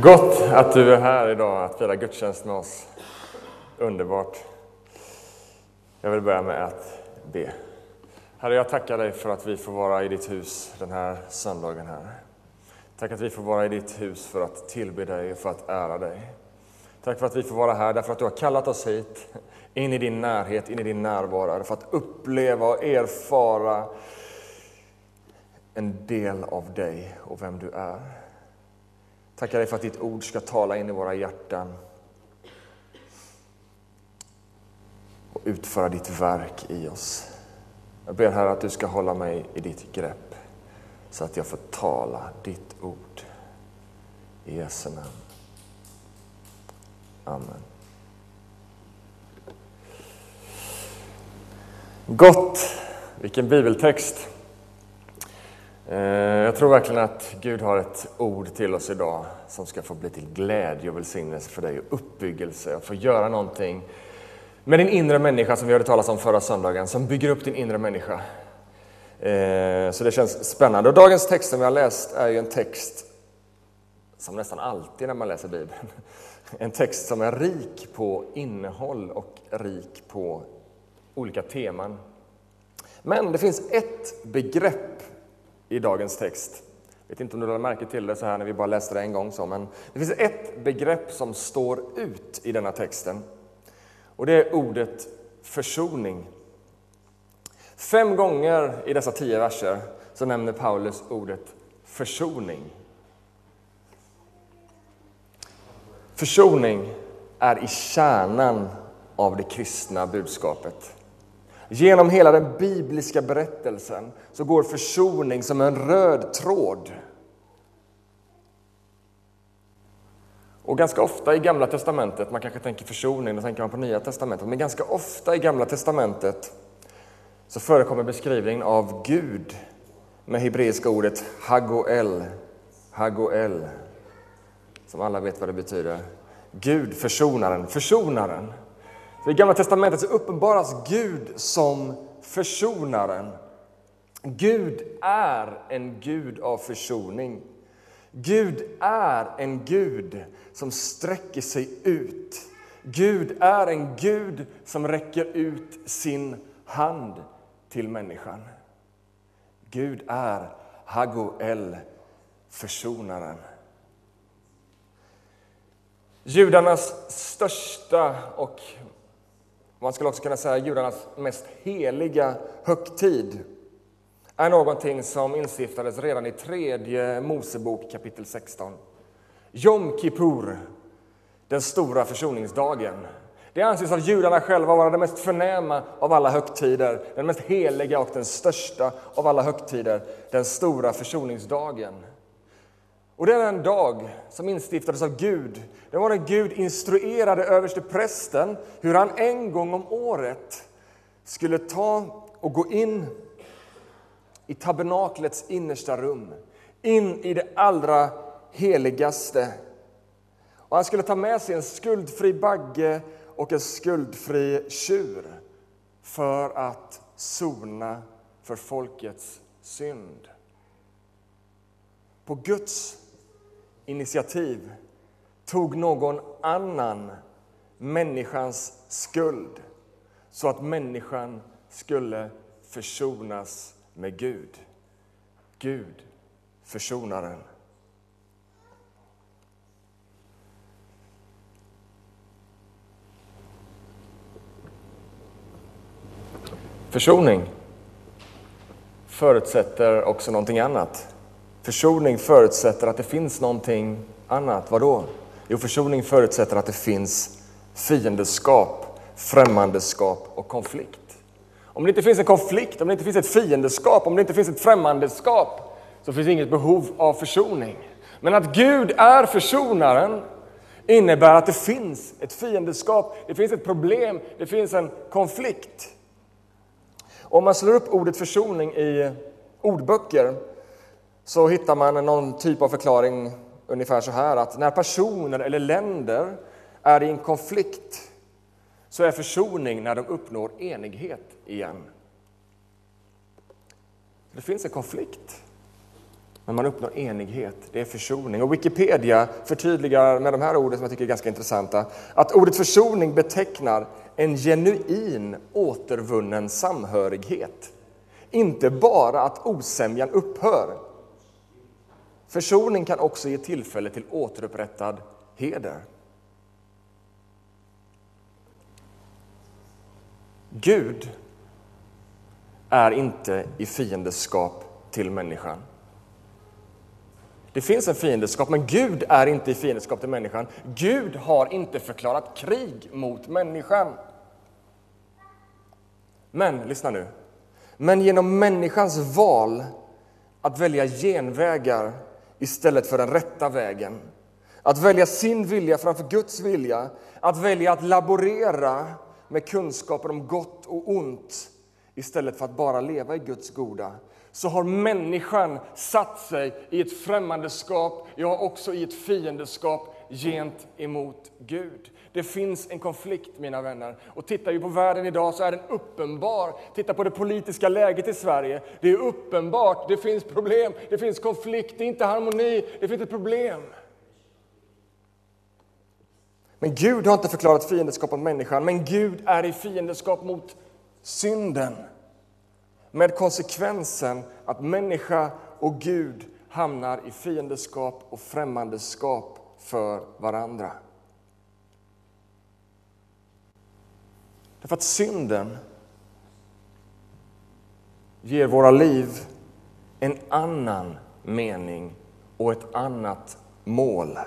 [0.00, 2.86] Gott att du är här idag att fira gudstjänst med oss.
[3.78, 4.38] Underbart.
[6.00, 6.98] Jag vill börja med att
[7.32, 7.52] be.
[8.38, 11.86] Herre, jag tackar dig för att vi får vara i ditt hus den här söndagen
[11.86, 12.06] här.
[12.98, 15.68] Tack att vi får vara i ditt hus för att tillbe dig och för att
[15.68, 16.20] ära dig.
[17.04, 19.34] Tack för att vi får vara här därför att du har kallat oss hit,
[19.74, 23.84] in i din närhet, in i din närvaro, för att uppleva och erfara
[25.74, 28.21] en del av dig och vem du är.
[29.42, 31.74] Tackar dig för att ditt ord ska tala in i våra hjärtan
[35.32, 37.28] och utföra ditt verk i oss.
[38.06, 40.34] Jag ber Herre att du ska hålla mig i ditt grepp
[41.10, 43.22] så att jag får tala ditt ord.
[44.44, 45.08] I Jesu namn.
[47.24, 47.62] Amen.
[52.06, 52.58] Gott!
[53.20, 54.31] Vilken bibeltext!
[55.88, 59.94] Eh, jag tror verkligen att Gud har ett ord till oss idag som ska få
[59.94, 63.82] bli till glädje och välsignelse för dig och uppbyggelse och få göra någonting
[64.64, 67.54] med din inre människa som vi hörde talas om förra söndagen, som bygger upp din
[67.54, 68.20] inre människa.
[69.20, 70.88] Eh, så det känns spännande.
[70.88, 73.06] Och dagens text som vi har läst är ju en text
[74.18, 75.88] som nästan alltid när man läser Bibeln,
[76.58, 80.42] en text som är rik på innehåll och rik på
[81.14, 81.98] olika teman.
[83.02, 85.01] Men det finns ett begrepp
[85.72, 86.62] i dagens text.
[87.06, 88.94] Jag vet inte om du lade märke till det så här när vi bara läste
[88.94, 93.22] det en gång, så, men det finns ett begrepp som står ut i denna texten.
[94.16, 95.06] Och det är ordet
[95.42, 96.26] försoning.
[97.76, 99.78] Fem gånger i dessa tio verser
[100.14, 102.62] så nämner Paulus ordet försoning.
[106.14, 106.94] Försoning
[107.38, 108.68] är i kärnan
[109.16, 110.94] av det kristna budskapet.
[111.74, 116.92] Genom hela den bibliska berättelsen så går försoning som en röd tråd.
[120.62, 124.00] Och ganska ofta i Gamla Testamentet, man kanske tänker försoning, då tänker man på Nya
[124.00, 126.52] Testamentet, men ganska ofta i Gamla Testamentet
[127.48, 129.56] så förekommer beskrivningen av Gud
[130.24, 132.24] med hebreiska ordet hagoel,
[132.90, 133.66] hagoel,
[134.86, 135.98] som alla vet vad det betyder.
[136.50, 138.52] Gud, försonaren, försonaren.
[139.24, 143.30] För I Gamla testamentet så uppenbaras Gud som försonaren.
[144.22, 147.42] Gud är en Gud av försoning.
[148.10, 152.36] Gud är en Gud som sträcker sig ut.
[152.82, 157.14] Gud är en Gud som räcker ut sin hand
[157.68, 158.42] till människan.
[159.70, 160.48] Gud är
[160.84, 161.76] Hagoel,
[162.50, 163.36] försonaren.
[166.24, 168.60] Judarnas största och
[169.82, 172.34] man skulle också kunna säga judarnas mest heliga
[172.64, 173.44] högtid
[174.36, 178.72] är någonting som instiftades redan i tredje Mosebok kapitel 16.
[179.52, 180.58] Jom Kippur,
[181.48, 182.94] den stora försoningsdagen.
[183.52, 187.98] Det anses av judarna själva vara den mest förnäma av alla högtider, den mest heliga
[187.98, 190.00] och den största av alla högtider,
[190.30, 191.94] den stora försoningsdagen.
[193.16, 195.62] Och det en dag som instiftades av Gud.
[195.90, 200.68] Det var när Gud instruerade överste prästen hur han en gång om året
[201.24, 203.06] skulle ta och gå in
[204.46, 206.34] i tabernaklets innersta rum,
[206.82, 208.10] in i det allra
[208.50, 209.52] heligaste.
[210.56, 213.00] Och han skulle ta med sig en skuldfri bagge
[213.36, 215.40] och en skuldfri tjur
[216.02, 218.02] för att sona
[218.42, 220.28] för folkets synd.
[222.24, 223.01] På Guds
[223.86, 224.72] initiativ
[225.44, 227.10] tog någon annan
[227.78, 229.62] människans skuld
[230.30, 232.30] så att människan skulle
[232.62, 234.60] försonas med Gud.
[235.58, 236.02] Gud,
[236.64, 237.38] försonaren.
[246.90, 247.42] Försoning
[249.06, 251.11] förutsätter också någonting annat.
[251.62, 253.98] Försoning förutsätter att det finns någonting
[254.28, 254.70] annat.
[254.70, 255.04] Vadå?
[255.48, 257.38] Jo, försoning förutsätter att det finns
[257.74, 261.18] fiendeskap, främmandeskap och konflikt.
[261.64, 264.34] Om det inte finns en konflikt, om det inte finns ett fiendeskap, om det inte
[264.34, 267.76] finns ett främmandeskap, så finns inget behov av försoning.
[268.20, 270.20] Men att Gud är försonaren
[270.86, 275.88] innebär att det finns ett fiendeskap, det finns ett problem, det finns en konflikt.
[277.22, 279.12] Om man slår upp ordet försoning i
[279.60, 280.34] ordböcker
[281.24, 283.30] så hittar man någon typ av förklaring
[283.66, 286.36] ungefär så här att när personer eller länder
[286.82, 288.10] är i en konflikt
[288.88, 291.82] så är försoning när de uppnår enighet igen.
[294.32, 295.42] Det finns en konflikt.
[296.44, 298.42] Men man uppnår enighet, det är försoning.
[298.42, 302.56] Och Wikipedia förtydligar med de här orden som jag tycker är ganska intressanta, att ordet
[302.56, 303.86] försoning betecknar
[304.16, 307.72] en genuin återvunnen samhörighet.
[308.30, 310.91] Inte bara att osämjan upphör.
[312.32, 315.00] Försoning kan också ge tillfälle till återupprättad
[315.36, 315.84] heder.
[320.50, 321.10] Gud
[322.68, 325.58] är inte i fiendeskap till människan.
[327.52, 330.46] Det finns en fiendeskap, men Gud är inte i fiendeskap till människan.
[330.74, 333.92] Gud har inte förklarat krig mot människan.
[336.30, 337.06] Men, lyssna nu.
[337.76, 339.64] Men genom människans val
[340.40, 341.92] att välja genvägar
[342.42, 344.00] istället för den rätta vägen,
[344.62, 346.90] att välja sin vilja framför Guds vilja,
[347.20, 348.86] att välja att laborera
[349.28, 351.50] med kunskaper om gott och ont
[351.94, 353.92] istället för att bara leva i Guds goda,
[354.32, 361.90] så har människan satt sig i ett främmandeskap, ja, också i ett fiendeskap gentemot Gud.
[362.12, 363.96] Det finns en konflikt, mina vänner.
[364.06, 366.54] Och tittar vi på världen idag så är den uppenbar.
[366.74, 368.62] Titta på det politiska läget i Sverige.
[368.80, 373.02] Det är uppenbart, det finns problem, det finns konflikt, det är inte harmoni, det finns
[373.02, 373.62] ett problem.
[376.58, 380.56] Men Gud har inte förklarat fiendeskap mot människan, men Gud är i fiendeskap mot
[381.02, 381.74] synden.
[382.90, 390.72] Med konsekvensen att människa och Gud hamnar i fiendeskap och främmandeskap för varandra.
[394.62, 395.56] Därför att synden
[398.22, 399.08] ger våra liv
[400.00, 401.94] en annan mening
[402.36, 404.18] och ett annat mål.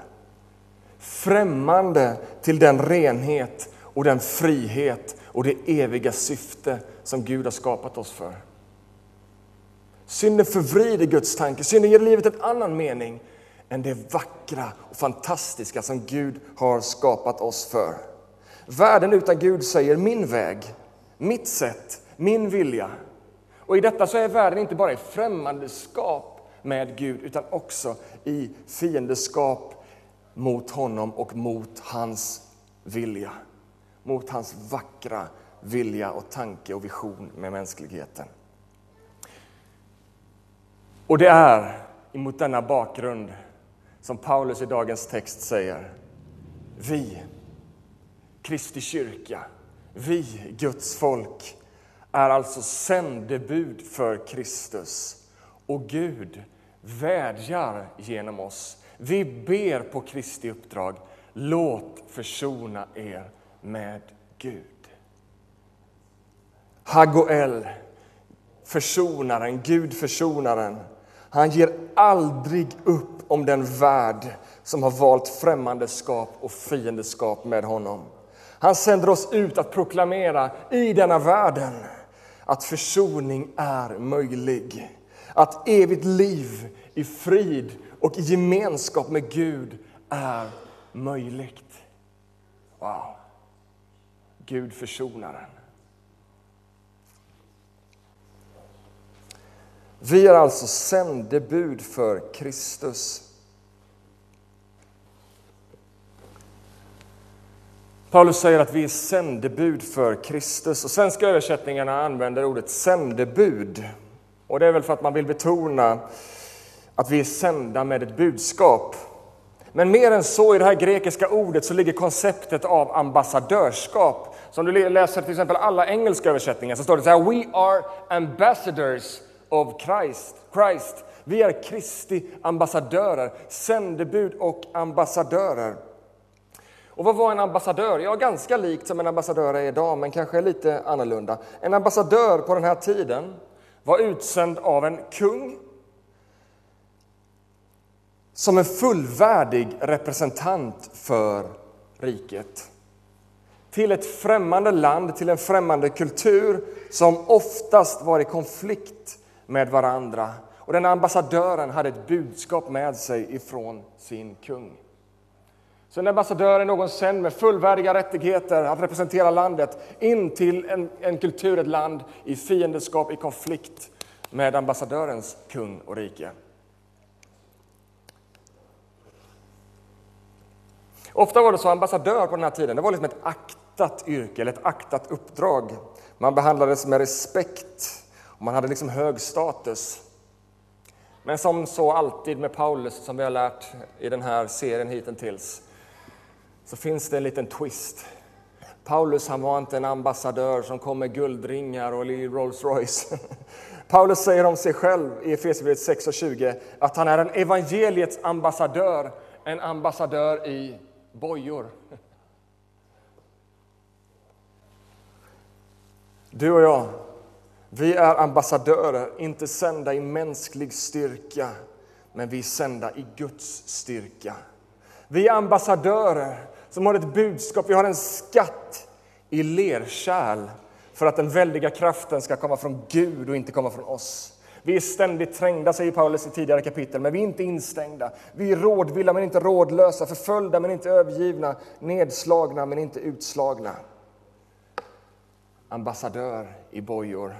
[0.99, 7.97] Främmande till den renhet och den frihet och det eviga syfte som Gud har skapat
[7.97, 8.33] oss för.
[10.05, 13.19] Synden förvrider Guds tanke, synden ger livet en annan mening
[13.69, 18.14] än det vackra och fantastiska som Gud har skapat oss för.
[18.65, 20.57] Världen utan Gud säger min väg,
[21.17, 22.89] mitt sätt, min vilja.
[23.59, 28.49] Och i detta så är världen inte bara i främmandeskap med Gud utan också i
[28.67, 29.85] fiendeskap
[30.33, 32.41] mot honom och mot hans
[32.83, 33.31] vilja.
[34.03, 35.27] Mot hans vackra
[35.61, 38.25] vilja och tanke och vision med mänskligheten.
[41.07, 43.33] Och det är mot denna bakgrund
[44.01, 45.93] som Paulus i dagens text säger,
[46.77, 47.23] vi,
[48.45, 49.45] Kristi kyrka,
[49.93, 51.57] vi, Guds folk,
[52.11, 55.23] är alltså sändebud för Kristus.
[55.65, 56.43] Och Gud
[56.81, 58.77] vädjar genom oss.
[58.97, 60.95] Vi ber på Kristi uppdrag,
[61.33, 63.29] låt försona er
[63.61, 64.01] med
[64.37, 64.89] Gud.
[66.83, 67.67] Hagoel,
[68.63, 70.77] försonaren, Gud försonaren.
[71.29, 74.25] Han ger aldrig upp om den värld
[74.63, 78.01] som har valt främmandeskap och fiendeskap med honom.
[78.59, 81.73] Han sänder oss ut att proklamera i denna världen
[82.45, 84.97] att försoning är möjlig.
[85.33, 89.77] Att evigt liv i frid och i gemenskap med Gud
[90.09, 90.49] är
[90.91, 91.73] möjligt.
[92.79, 93.15] Wow!
[94.45, 95.49] Gud försonaren.
[99.99, 103.24] Vi är alltså sändebud för Kristus.
[108.15, 110.85] Paulus säger att vi är sändebud för Kristus.
[110.85, 113.83] Och svenska översättningarna använder ordet sändebud.
[114.47, 115.99] Och det är väl för att man vill betona
[116.95, 118.95] att vi är sända med ett budskap.
[119.71, 124.35] Men mer än så, i det här grekiska ordet så ligger konceptet av ambassadörskap.
[124.51, 127.45] Så om du läser till exempel alla engelska översättningar så står det så här We
[127.53, 129.19] are ambassadors
[129.49, 130.35] of Christ.
[130.53, 131.05] Christ.
[131.23, 135.75] Vi är Kristi ambassadörer, sändebud och ambassadörer.
[136.95, 137.99] Och vad var en ambassadör?
[137.99, 141.37] Ja, ganska likt som en ambassadör är idag, men kanske lite annorlunda.
[141.61, 143.35] En ambassadör på den här tiden
[143.83, 145.57] var utsänd av en kung
[148.33, 151.43] som en fullvärdig representant för
[151.97, 152.71] riket.
[153.71, 160.29] Till ett främmande land, till en främmande kultur som oftast var i konflikt med varandra.
[160.57, 164.84] Och den ambassadören hade ett budskap med sig ifrån sin kung.
[165.95, 170.89] Så en ambassadör är någon sänd med fullvärdiga rättigheter att representera landet in till en,
[171.01, 173.91] en kultur, ett land i fiendeskap, i konflikt
[174.29, 176.31] med ambassadörens kung och rike.
[181.13, 184.41] Ofta var det så ambassadör på den här tiden, det var liksom ett aktat yrke
[184.41, 185.71] eller ett aktat uppdrag.
[186.17, 190.01] Man behandlades med respekt och man hade liksom hög status.
[191.23, 193.65] Men som så alltid med Paulus, som vi har lärt
[193.99, 195.61] i den här serien hittills,
[196.65, 198.05] så finns det en liten twist.
[198.83, 203.19] Paulus han var inte en ambassadör som kom med guldringar och Rolls Royce.
[203.87, 208.19] Paulus säger om sig själv i Efesierbrevet 6 och 20 att han är en evangeliets
[208.21, 209.11] ambassadör,
[209.43, 210.79] en ambassadör i
[211.11, 211.69] bojor.
[216.37, 216.89] Du och jag,
[217.69, 221.49] vi är ambassadörer, inte sända i mänsklig styrka,
[222.13, 224.35] men vi är sända i Guds styrka.
[225.07, 226.37] Vi är ambassadörer
[226.75, 228.87] som har ett budskap, vi har en skatt
[229.29, 230.49] i lerkärl
[230.93, 234.39] för att den väldiga kraften ska komma från Gud och inte komma från oss.
[234.63, 238.11] Vi är ständigt trängda, säger Paulus i tidigare kapitel, men vi är inte instängda.
[238.33, 243.75] Vi är rådvilla men inte rådlösa, förföljda men inte övergivna, nedslagna men inte utslagna.
[245.69, 247.35] Ambassadör i bojor.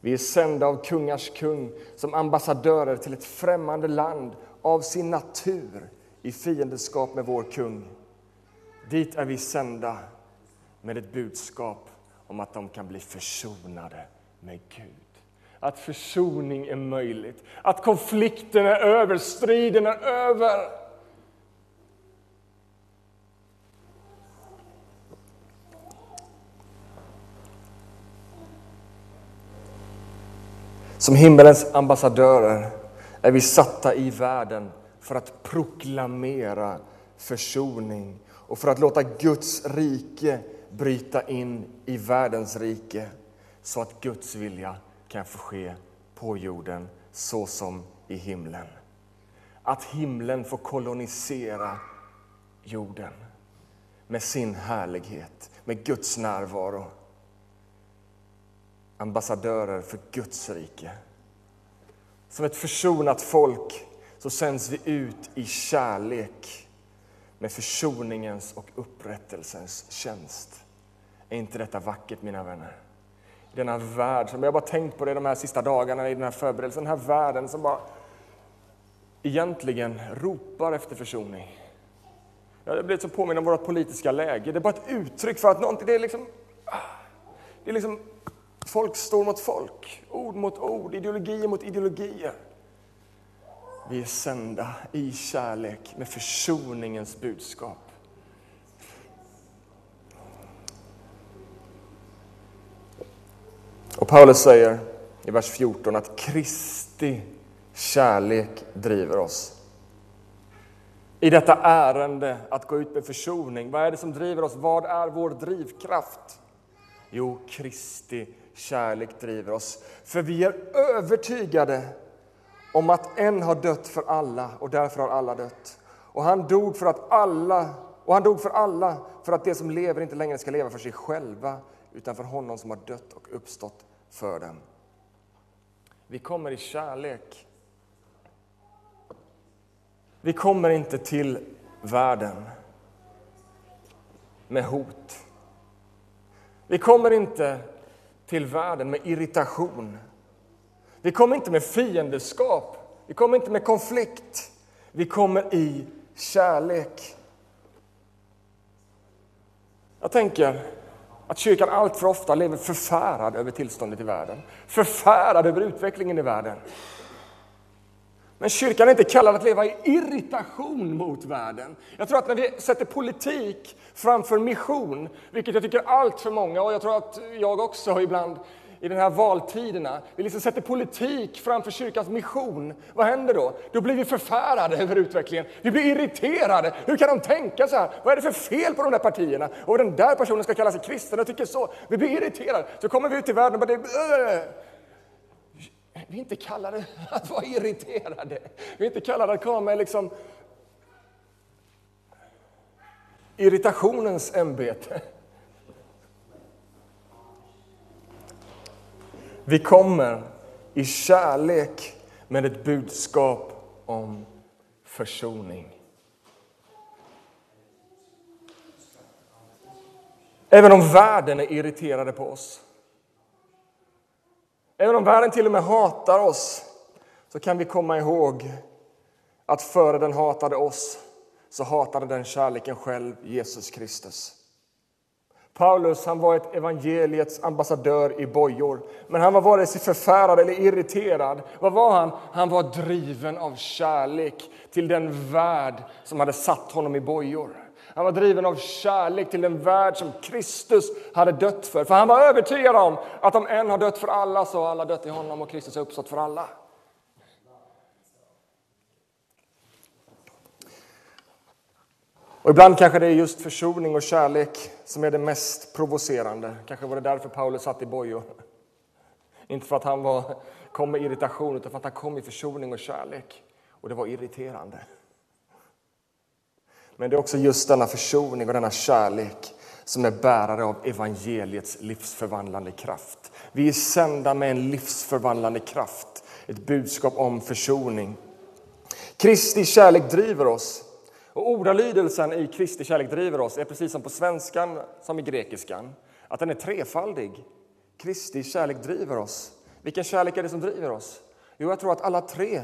[0.00, 4.32] Vi är sända av kungars kung som ambassadörer till ett främmande land
[4.62, 5.90] av sin natur
[6.22, 7.99] i fiendeskap med vår kung.
[8.90, 9.98] Dit är vi sända
[10.80, 11.88] med ett budskap
[12.26, 14.04] om att de kan bli försonade
[14.40, 14.86] med Gud.
[15.60, 20.68] Att försoning är möjligt, att konflikten är över, striden är över.
[30.98, 32.70] Som himmelens ambassadörer
[33.22, 34.70] är vi satta i världen
[35.00, 36.78] för att proklamera
[37.16, 38.18] försoning
[38.50, 40.40] och för att låta Guds rike
[40.70, 43.08] bryta in i världens rike
[43.62, 44.76] så att Guds vilja
[45.08, 45.74] kan få ske
[46.14, 48.66] på jorden så som i himlen.
[49.62, 51.78] Att himlen får kolonisera
[52.62, 53.12] jorden
[54.06, 56.90] med sin härlighet, med Guds närvaro.
[58.96, 60.90] Ambassadörer för Guds rike.
[62.28, 63.86] Som ett försonat folk
[64.18, 66.69] så sänds vi ut i kärlek
[67.40, 70.64] med försoningens och upprättelsens tjänst.
[71.28, 72.76] Är inte detta vackert, mina vänner?
[73.52, 76.22] I denna värld, som jag bara tänkt på det de här sista dagarna i den
[76.22, 77.80] här förberedelsen, den här världen som bara
[79.22, 81.58] egentligen ropar efter försoning.
[82.64, 84.52] Jag har blivit så påminn om vårt politiska läge.
[84.52, 86.26] Det är bara ett uttryck för att någonting, det är liksom...
[86.64, 86.76] Ah,
[87.64, 87.98] det är liksom
[88.66, 92.32] folk står mot folk, ord mot ord, ideologier mot ideologier.
[93.90, 97.78] Vi är sända i kärlek med försoningens budskap.
[103.96, 104.78] Och Paulus säger
[105.24, 107.22] i vers 14 att Kristi
[107.74, 109.62] kärlek driver oss.
[111.20, 114.54] I detta ärende att gå ut med försoning, vad är det som driver oss?
[114.56, 116.40] Vad är vår drivkraft?
[117.10, 119.78] Jo, Kristi kärlek driver oss.
[120.04, 121.82] För vi är övertygade
[122.72, 125.80] om att en har dött för alla och därför har alla dött.
[125.86, 127.74] Och han dog för att alla
[128.04, 130.78] och han dog för alla för att de som lever inte längre ska leva för
[130.78, 131.58] sig själva
[131.92, 134.56] utan för honom som har dött och uppstått för dem.
[136.06, 137.46] Vi kommer i kärlek.
[140.20, 142.44] Vi kommer inte till världen
[144.48, 145.26] med hot.
[146.66, 147.58] Vi kommer inte
[148.26, 149.98] till världen med irritation.
[151.02, 152.76] Vi kommer inte med fiendeskap,
[153.06, 154.52] vi kommer inte med konflikt.
[154.92, 157.16] Vi kommer i kärlek.
[160.00, 160.62] Jag tänker
[161.26, 164.42] att kyrkan allt för ofta lever förfärad över tillståndet i världen.
[164.66, 166.56] Förfärad över utvecklingen i världen.
[168.38, 171.76] Men kyrkan är inte kallad att leva i irritation mot världen.
[171.96, 176.62] Jag tror att när vi sätter politik framför mission, vilket jag tycker allt för många,
[176.62, 178.38] och jag tror att jag också ibland
[178.80, 183.56] i de här valtiderna, vi liksom sätter politik framför kyrkans mission, vad händer då?
[183.72, 185.46] Då blir vi förfärade över utvecklingen.
[185.62, 186.74] Vi blir irriterade.
[186.86, 187.90] Hur kan de tänka så här?
[188.04, 189.48] Vad är det för fel på de där partierna?
[189.66, 191.18] Och den där personen ska kalla sig kristen.
[191.18, 191.72] Jag tycker så.
[191.88, 192.64] Vi blir irriterade.
[192.78, 193.72] Så kommer vi ut i världen och bara...
[194.34, 194.42] Äh.
[196.08, 198.38] Vi är inte kallade att vara irriterade.
[198.78, 200.10] Vi är inte kallade att komma med liksom
[203.36, 205.00] irritationens ämbete.
[209.44, 210.22] Vi kommer
[210.74, 211.96] i kärlek
[212.28, 213.52] med ett budskap
[213.86, 214.26] om
[214.84, 215.76] försoning.
[220.50, 222.60] Även om världen är irriterade på oss,
[224.76, 226.64] även om världen till och med hatar oss,
[227.28, 228.52] så kan vi komma ihåg
[229.46, 230.98] att före den hatade oss
[231.50, 234.39] så hatade den kärleken själv Jesus Kristus.
[235.60, 238.80] Paulus han var ett evangeliets ambassadör i bojor.
[239.06, 241.42] Men han var vare sig förfärad eller irriterad.
[241.58, 242.10] Vad var han?
[242.32, 245.74] Han var driven av kärlek till den värld
[246.04, 247.50] som hade satt honom i bojor.
[247.94, 251.84] Han var driven av kärlek till den värld som Kristus hade dött för.
[251.84, 254.84] För han var övertygad om att om en har dött för alla så har alla
[254.84, 256.48] dött i honom och Kristus har uppstått för alla.
[262.42, 266.56] Och ibland kanske det är just försoning och kärlek som är det mest provocerande.
[266.66, 268.22] Kanske var det därför Paulus satt i bojor.
[269.48, 270.36] Inte för att han var,
[270.72, 273.42] kom med irritation, utan för att han kom i försoning och kärlek.
[273.70, 274.78] Och det var irriterande.
[276.96, 279.54] Men det är också just denna försoning och denna kärlek
[279.84, 283.32] som är bärare av evangeliets livsförvandlande kraft.
[283.52, 288.16] Vi är sända med en livsförvandlande kraft, ett budskap om försoning.
[289.16, 290.84] Kristi kärlek driver oss.
[291.32, 295.94] Och ordalydelsen i Kristi kärlek driver oss är precis som på svenskan som i grekiskan,
[296.28, 297.44] att den är trefaldig.
[297.96, 299.52] Kristi kärlek driver oss.
[299.82, 301.22] Vilken kärlek är det som driver oss?
[301.58, 302.62] Jo, jag tror att alla tre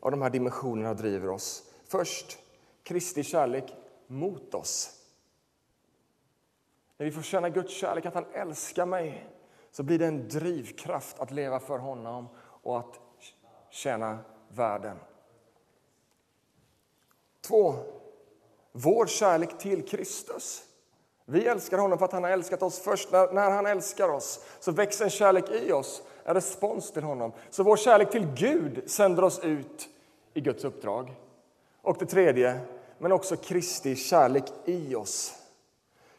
[0.00, 1.62] av de här dimensionerna driver oss.
[1.88, 2.38] Först
[2.82, 3.74] Kristi kärlek
[4.06, 4.90] mot oss.
[6.96, 9.26] När vi får känna Guds kärlek, att han älskar mig,
[9.70, 13.00] så blir det en drivkraft att leva för honom och att
[13.70, 14.18] tjäna
[14.48, 14.96] världen.
[17.40, 17.74] Två,
[18.76, 20.62] vår kärlek till Kristus.
[21.24, 23.12] Vi älskar honom för att han har älskat oss först.
[23.12, 27.32] När, när han älskar oss så växer en kärlek i oss, en respons till honom.
[27.50, 29.88] Så vår kärlek till Gud sänder oss ut
[30.34, 31.14] i Guds uppdrag.
[31.82, 32.60] Och det tredje,
[32.98, 35.34] men också Kristi kärlek i oss.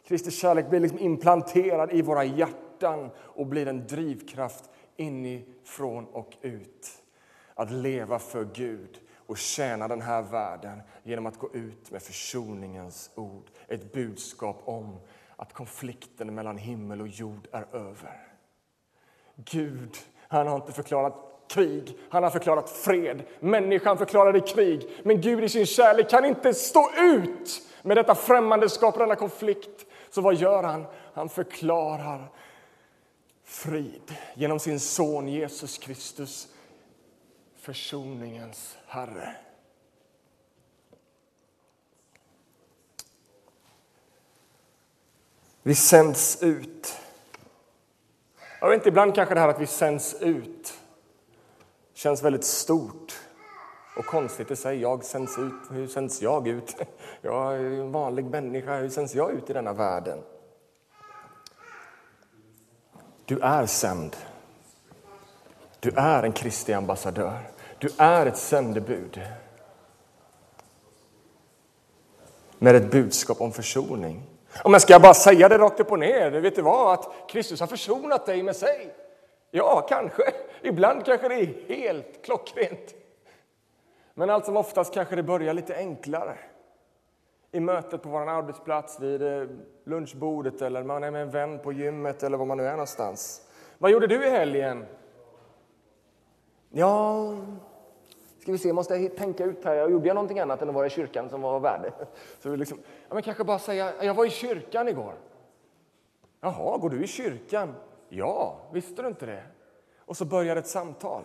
[0.08, 4.64] Kristi kärlek blir liksom implanterad i våra hjärtan och blir en drivkraft
[4.96, 6.88] inifrån och ut.
[7.54, 13.12] Att leva för Gud och tjäna den här världen genom att gå ut med försoningens
[13.16, 13.50] ord.
[13.68, 15.00] Ett budskap om
[15.36, 18.28] att konflikten mellan himmel och jord är över.
[19.36, 21.14] Gud, han har inte förklarat
[21.50, 23.24] krig, han har förklarat fred.
[23.40, 28.94] Människan förklarade krig, men Gud i sin kärlek kan inte stå ut med detta främmandeskap
[28.94, 29.86] och denna konflikt.
[30.10, 30.86] Så vad gör han?
[31.14, 32.32] Han förklarar
[33.44, 36.48] frid genom sin son Jesus Kristus,
[37.56, 39.36] försoningens Herre.
[45.64, 47.00] Vi sänds ut.
[48.62, 50.74] Jag vet inte, ibland kanske det här att vi sänds ut
[51.94, 53.20] känns väldigt stort
[53.98, 54.82] och konstigt i sig.
[54.82, 55.54] Jag sänds ut.
[55.72, 56.76] Hur sänds jag ut?
[57.22, 58.78] Jag är en vanlig människa.
[58.78, 60.20] Hur sänds jag ut i denna världen?
[63.26, 64.16] Du är sänd.
[65.80, 67.57] Du är en Kristi ambassadör.
[67.80, 69.22] Du är ett sändebud
[72.60, 74.24] med ett budskap om försoning.
[74.64, 76.94] Om jag ska bara säga det rakt upp och ner, vet du vad?
[76.94, 78.94] Att Kristus har försonat dig med sig.
[79.52, 80.24] Ja, kanske.
[80.62, 82.96] Ibland kanske det är helt klockrent.
[84.14, 86.38] Men allt som oftast kanske det börjar lite enklare.
[87.52, 89.48] I mötet på vår arbetsplats, vid eh,
[89.84, 93.42] lunchbordet eller man är med en vän på gymmet eller var man nu är någonstans.
[93.78, 94.86] Vad gjorde du i helgen?
[96.70, 97.36] Ja,
[98.40, 99.76] ska vi se, måste jag tänka ut här.
[99.76, 101.94] Jag gjorde jag någonting annat än att vara i kyrkan som var värde?
[102.40, 105.14] Så vi liksom, ja, men kanske bara säga, jag var i kyrkan igår.
[106.42, 107.76] Jaha, går du i kyrkan?
[108.10, 109.44] Ja, visste du inte det?
[110.00, 111.24] Och så börjar ett samtal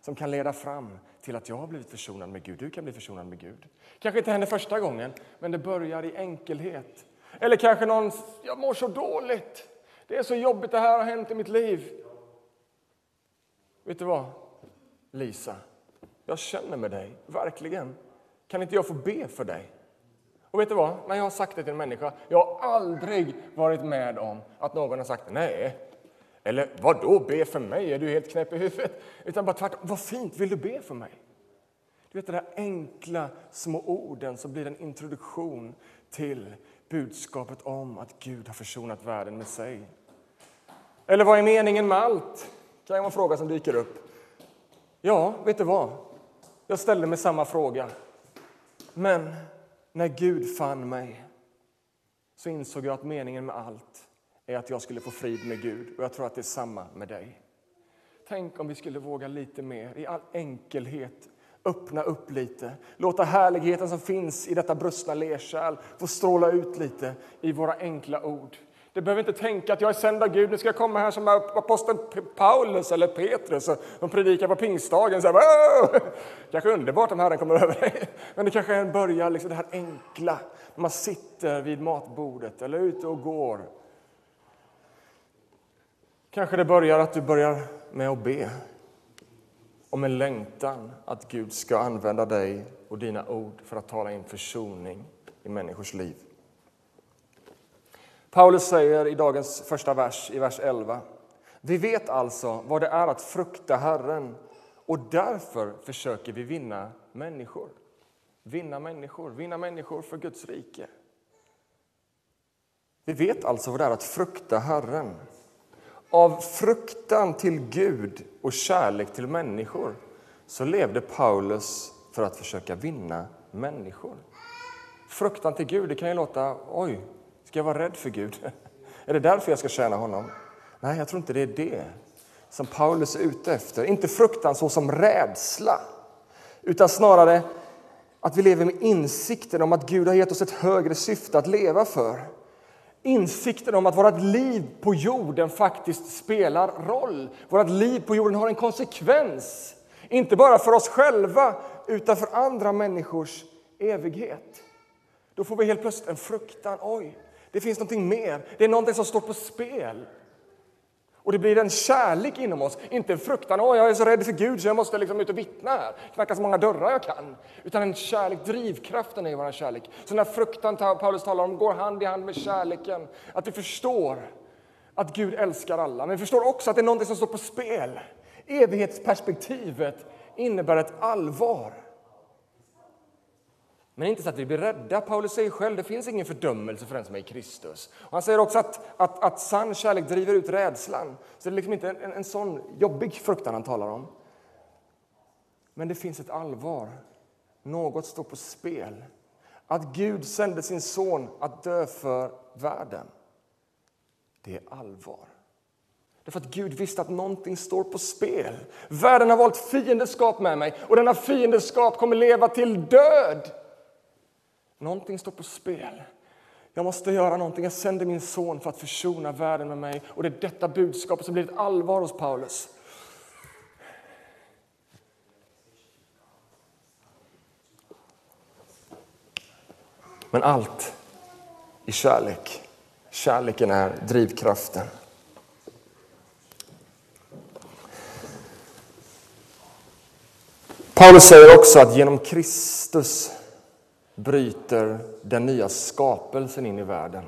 [0.00, 2.58] som kan leda fram till att jag har blivit försonad med Gud.
[2.58, 3.66] Du kan bli försonad med Gud.
[3.98, 7.04] Kanske inte händer första gången, men det börjar i enkelhet.
[7.40, 8.10] Eller kanske någon,
[8.42, 9.68] jag mår så dåligt.
[10.06, 12.04] Det är så jobbigt det här har hänt i mitt liv.
[13.84, 14.24] Vet du vad,
[15.10, 15.56] Lisa?
[16.24, 17.94] Jag känner med dig, verkligen.
[18.48, 19.72] Kan inte jag få be för dig?
[20.50, 21.08] Och vet du vad?
[21.08, 24.74] När jag har sagt det till en människa, jag har aldrig varit med om att
[24.74, 25.76] någon har sagt nej,
[26.42, 27.92] eller vad då be för mig?
[27.92, 29.02] Är du helt knäpp i huvudet?
[29.24, 31.10] Utan bara tvärtom, vad fint, vill du be för mig?
[32.12, 35.74] Du vet de där enkla små orden som blir en introduktion
[36.10, 36.54] till
[36.88, 39.88] budskapet om att Gud har försonat världen med sig.
[41.06, 42.50] Eller vad är meningen med allt?
[42.84, 44.07] kan vara en fråga som dyker upp.
[45.00, 45.90] Ja, vet du vad?
[46.66, 47.88] Jag ställde mig samma fråga.
[48.94, 49.34] Men
[49.92, 51.24] när Gud fann mig
[52.36, 54.08] så insåg jag att meningen med allt
[54.46, 55.98] är att jag skulle få frid med Gud.
[55.98, 57.42] Och jag tror att det är samma med dig.
[58.28, 61.28] Tänk om vi skulle våga lite mer, i all enkelhet,
[61.64, 62.72] öppna upp lite.
[62.96, 68.24] Låta härligheten som finns i detta brustna lerkärl få stråla ut lite i våra enkla
[68.24, 68.56] ord.
[68.98, 71.10] Du behöver inte tänka att jag är sänd av Gud, nu ska jag komma här
[71.10, 71.98] som aposteln
[72.36, 73.68] Paulus eller Petrus
[74.00, 75.22] och predika på pingstdagen.
[75.22, 76.00] Så här,
[76.50, 78.08] kanske underbart om Herren kommer över dig.
[78.34, 78.80] Men det kanske är
[79.24, 80.38] en liksom det här enkla,
[80.74, 83.60] när man sitter vid matbordet eller ute och går
[86.30, 87.58] Kanske det börjar att du börjar
[87.92, 88.50] med att be
[89.90, 94.24] om en längtan att Gud ska använda dig och dina ord för att tala in
[94.24, 95.04] försoning
[95.42, 96.14] i människors liv.
[98.30, 101.00] Paulus säger i dagens första vers, i vers 11.
[101.60, 104.34] Vi vet alltså vad det är att frukta Herren
[104.86, 107.68] och därför försöker vi vinna människor.
[108.42, 110.86] Vinna människor, vinna människor för Guds rike.
[113.04, 115.14] Vi vet alltså vad det är att frukta Herren.
[116.10, 119.94] Av fruktan till Gud och kärlek till människor
[120.46, 124.16] så levde Paulus för att försöka vinna människor.
[125.08, 127.00] Fruktan till Gud, det kan ju låta, oj,
[127.48, 128.38] ska jag vara rädd för Gud?
[129.04, 130.30] Är det därför jag ska tjäna honom?
[130.80, 131.84] Nej, jag tror inte det är det
[132.50, 133.84] som Paulus är ute efter.
[133.84, 135.80] Inte fruktan så som rädsla,
[136.62, 137.42] utan snarare
[138.20, 141.46] att vi lever med insikten om att Gud har gett oss ett högre syfte att
[141.46, 142.20] leva för.
[143.02, 147.28] Insikten om att vårt liv på jorden faktiskt spelar roll.
[147.48, 149.74] Vårt liv på jorden har en konsekvens.
[150.08, 151.54] Inte bara för oss själva,
[151.86, 153.44] utan för andra människors
[153.78, 154.62] evighet.
[155.34, 156.78] Då får vi helt plötsligt en fruktan.
[156.82, 157.18] Oj,
[157.52, 158.46] det finns någonting mer.
[158.58, 160.06] Det är någonting som står på spel.
[161.28, 163.60] Och det blir en kärlek inom oss, inte en fruktan.
[163.60, 165.92] Åh, jag är så rädd för Gud så jag måste liksom ut och vittna här,
[166.14, 167.36] knacka så många dörrar jag kan.
[167.64, 169.90] Utan en kärlek, drivkraften är vår kärlek.
[170.04, 173.08] Så när fruktan Paulus talar om går hand i hand med kärleken.
[173.32, 174.18] Att vi förstår
[174.94, 177.38] att Gud älskar alla, men vi förstår också att det är någonting som står på
[177.38, 178.00] spel.
[178.46, 180.06] Evighetsperspektivet
[180.36, 181.72] innebär ett allvar.
[183.98, 185.00] Men inte så att vi blir rädda.
[185.00, 187.90] Paulus säger själv det finns ingen fördömelse för den som är i Kristus.
[187.94, 191.16] Och han säger också att, att, att sann kärlek driver ut rädslan.
[191.38, 194.06] Så det är liksom inte en, en sån jobbig fruktan han talar om.
[195.74, 196.88] Men det finns ett allvar.
[197.62, 199.04] Något står på spel.
[199.66, 203.06] Att Gud sände sin son att dö för världen.
[204.44, 205.28] Det är allvar.
[206.24, 208.54] Därför att Gud visste att någonting står på spel.
[208.88, 213.50] Världen har valt fiendeskap med mig och denna fiendeskap kommer leva till död.
[214.78, 216.02] Någonting står på spel.
[216.74, 217.64] Jag måste göra någonting.
[217.64, 220.02] Jag sänder min son för att försona världen med mig.
[220.06, 222.68] Och det är detta budskap som blir ett allvar hos Paulus.
[230.30, 230.92] Men allt
[231.86, 232.62] i kärlek.
[233.10, 234.86] Kärleken är drivkraften.
[240.94, 243.30] Paulus säger också att genom Kristus
[244.18, 247.24] bryter den nya skapelsen in i världen.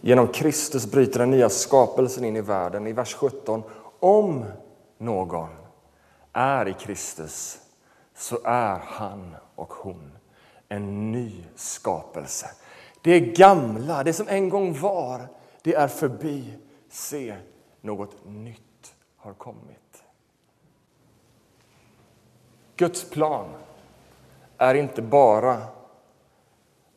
[0.00, 2.86] Genom Kristus bryter den nya skapelsen in i världen.
[2.86, 3.62] I vers 17.
[4.00, 4.44] Om
[4.98, 5.48] någon
[6.32, 7.58] är i Kristus
[8.14, 10.12] så är han och hon
[10.68, 12.50] en ny skapelse.
[13.02, 15.28] Det gamla, det som en gång var,
[15.62, 16.52] det är förbi.
[16.90, 17.36] Se,
[17.80, 19.87] något nytt har kommit.
[22.78, 23.46] Guds plan
[24.58, 25.62] är inte bara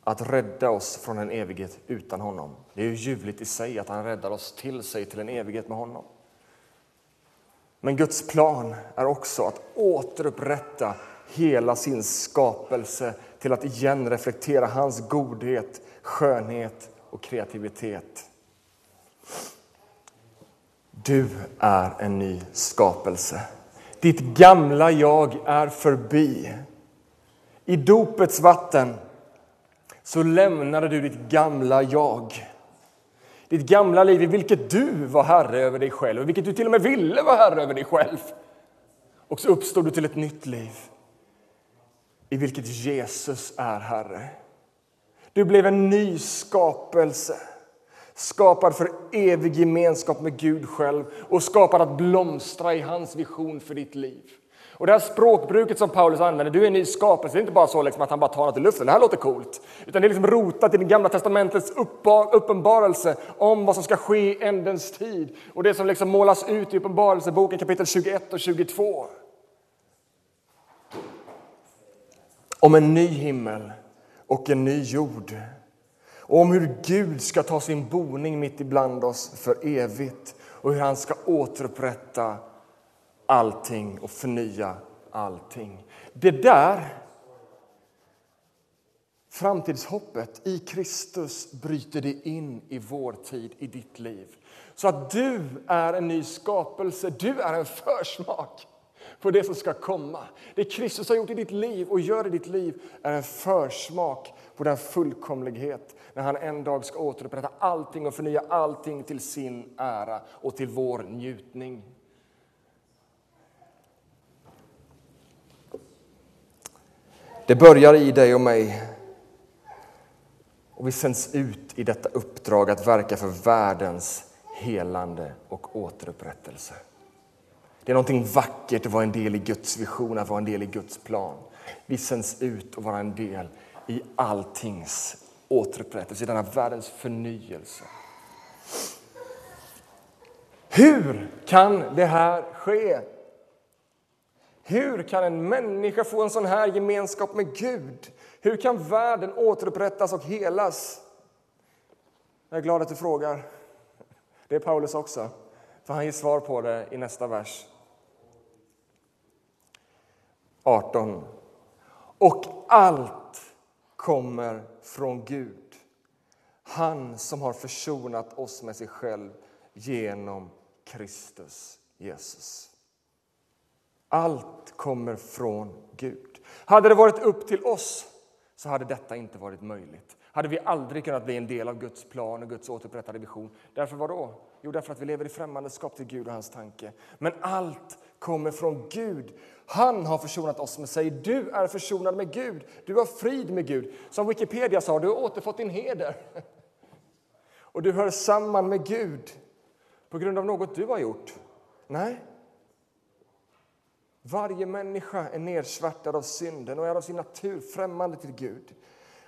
[0.04, 2.56] att rädda oss från en evighet utan honom.
[2.74, 5.68] Det är ju ljuvligt i sig att han räddar oss till sig till en evighet
[5.68, 6.04] med honom.
[7.80, 10.94] Men Guds plan är också att återupprätta
[11.34, 18.24] hela sin skapelse till att igen reflektera hans godhet, skönhet och kreativitet.
[20.90, 23.40] Du är en ny skapelse.
[24.02, 26.54] Ditt gamla jag är förbi.
[27.64, 28.94] I dopets vatten
[30.02, 32.48] så lämnade du ditt gamla jag.
[33.48, 36.66] Ditt gamla liv i vilket du var herre över dig själv och vilket du till
[36.66, 38.18] och med ville vara herre över dig själv.
[39.28, 40.72] Och så uppstod du till ett nytt liv
[42.30, 44.28] i vilket Jesus är herre.
[45.32, 47.36] Du blev en ny skapelse
[48.14, 53.74] skapad för evig gemenskap med Gud själv och skapad att blomstra i hans vision för
[53.74, 54.22] ditt liv.
[54.82, 57.52] Och Det här språkbruket som Paulus använder, du är en ny skapelse, det är inte
[57.52, 59.60] bara så liksom att han bara tar något i luften, det här låter coolt.
[59.86, 61.72] Utan det är liksom rotat i det gamla testamentets
[62.32, 65.36] uppenbarelse om vad som ska ske i ändens tid.
[65.54, 69.06] Och det som liksom målas ut i Uppenbarelseboken kapitel 21 och 22.
[72.60, 73.72] Om en ny himmel
[74.26, 75.34] och en ny jord
[76.32, 80.80] och om hur Gud ska ta sin boning mitt ibland oss för evigt och hur
[80.80, 82.36] han ska återupprätta
[83.26, 84.76] allting och förnya
[85.10, 85.86] allting.
[86.12, 87.02] Det där
[89.30, 94.36] framtidshoppet i Kristus bryter det in i vår tid, i ditt liv.
[94.74, 98.66] Så att du är en ny skapelse, du är en försmak
[99.20, 100.24] på det som ska komma.
[100.54, 104.32] Det Kristus har gjort i ditt liv och gör i ditt liv är en försmak
[104.62, 109.74] och den fullkomlighet när han en dag ska återupprätta allting och förnya allting till sin
[109.76, 111.82] ära och till vår njutning.
[117.46, 118.82] Det börjar i dig och mig
[120.70, 124.24] och vi sänds ut i detta uppdrag att verka för världens
[124.56, 126.74] helande och återupprättelse.
[127.84, 130.62] Det är någonting vackert att vara en del i Guds vision, att vara en del
[130.62, 131.36] i Guds plan.
[131.86, 133.48] Vi sänds ut och vara en del
[133.86, 137.84] i alltings återupprättelse, i denna världens förnyelse.
[140.68, 143.00] Hur kan det här ske?
[144.62, 148.12] Hur kan en människa få en sån här gemenskap med Gud?
[148.40, 151.00] Hur kan världen återupprättas och helas?
[152.48, 153.42] Jag är glad att du frågar.
[154.48, 155.28] Det är Paulus också,
[155.84, 157.66] för han ger svar på det i nästa vers.
[160.62, 161.24] 18.
[162.18, 163.12] Och allt
[164.02, 165.74] kommer från Gud.
[166.62, 169.30] Han som har försonat oss med sig själv
[169.72, 170.50] genom
[170.84, 172.70] Kristus Jesus.
[174.08, 176.38] Allt kommer från Gud.
[176.46, 178.06] Hade det varit upp till oss
[178.56, 180.16] så hade detta inte varit möjligt.
[180.22, 183.50] Hade vi aldrig kunnat bli en del av Guds plan och Guds återupprättade vision.
[183.74, 184.34] Därför vadå?
[184.62, 186.92] Jo, därför att vi lever i främmandeskap till Gud och hans tanke.
[187.18, 189.38] Men allt kommer från Gud.
[189.66, 191.10] Han har försonat oss med sig.
[191.10, 192.64] Du är försonad med Gud.
[192.86, 193.94] Du har frid med Gud.
[194.10, 196.16] Som Wikipedia sa, du har återfått din heder.
[197.60, 199.30] Och du hör samman med Gud
[200.10, 201.34] på grund av något du har gjort.
[201.86, 202.20] Nej,
[204.22, 208.74] varje människa är nedsvärtad av synden och är av sin natur främmande till Gud.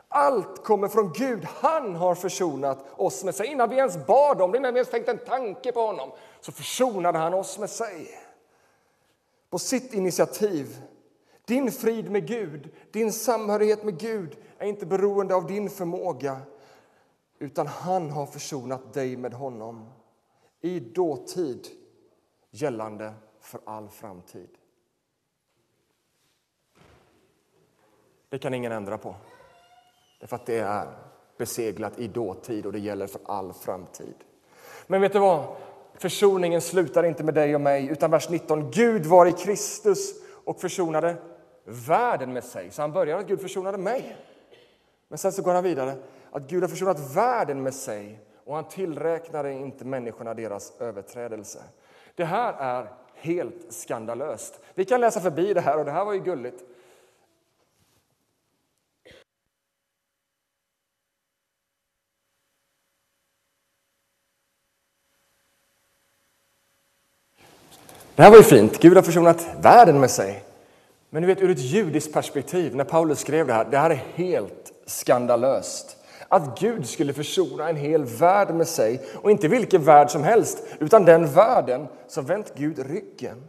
[0.08, 1.44] Allt kommer från Gud.
[1.44, 3.46] Han har försonat oss med sig.
[3.46, 6.52] Innan vi ens bad om det, innan vi ens tänkte en tanke på honom, så
[6.52, 8.23] försonade han oss med sig.
[9.54, 10.82] På sitt initiativ.
[11.44, 16.40] Din frid med Gud, din samhörighet med Gud är inte beroende av din förmåga,
[17.38, 19.90] utan han har försonat dig med honom
[20.60, 21.66] i dåtid
[22.50, 24.48] gällande för all framtid.
[28.28, 29.14] Det kan ingen ändra på.
[30.20, 30.98] Därför att det är
[31.36, 34.16] beseglat i dåtid och det gäller för all framtid.
[34.86, 35.56] Men vet du vad?
[35.98, 38.70] Försoningen slutar inte med dig och mig, utan vers 19.
[38.70, 41.16] Gud var i Kristus och försonade
[41.64, 42.70] världen med sig.
[42.70, 44.16] Så han börjar att Gud försonade mig.
[45.08, 45.94] Men sen så går han vidare
[46.30, 51.58] att Gud har försonat världen med sig och han tillräknade inte människorna deras överträdelse.
[52.14, 54.60] Det här är helt skandalöst.
[54.74, 56.64] Vi kan läsa förbi det här och det här var ju gulligt.
[68.16, 68.80] Det här var ju fint.
[68.80, 70.44] Gud har försonat världen med sig.
[71.10, 74.04] Men du vet, ur ett judiskt perspektiv, när Paulus skrev det här, det här är
[74.14, 75.96] helt skandalöst.
[76.28, 80.58] Att Gud skulle försona en hel värld med sig, och inte vilken värld som helst,
[80.78, 83.42] utan den världen som vänt Gud ryggen.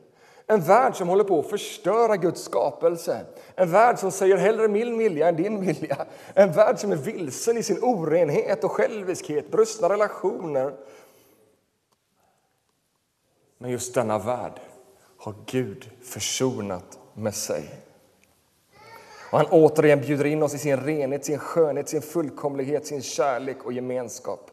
[0.47, 3.21] En värld som håller på att förstöra Guds skapelse.
[3.55, 5.97] En värld som säger hellre min vilja än din vilja.
[6.33, 10.73] En värld som är vilsen i sin orenhet och själviskhet, brustna relationer,
[13.57, 14.59] men just denna värld
[15.17, 17.69] har Gud försonat med sig.
[19.31, 23.65] Och han återigen bjuder in oss i sin renhet, sin skönhet, sin fullkomlighet, sin kärlek
[23.65, 24.51] och gemenskap.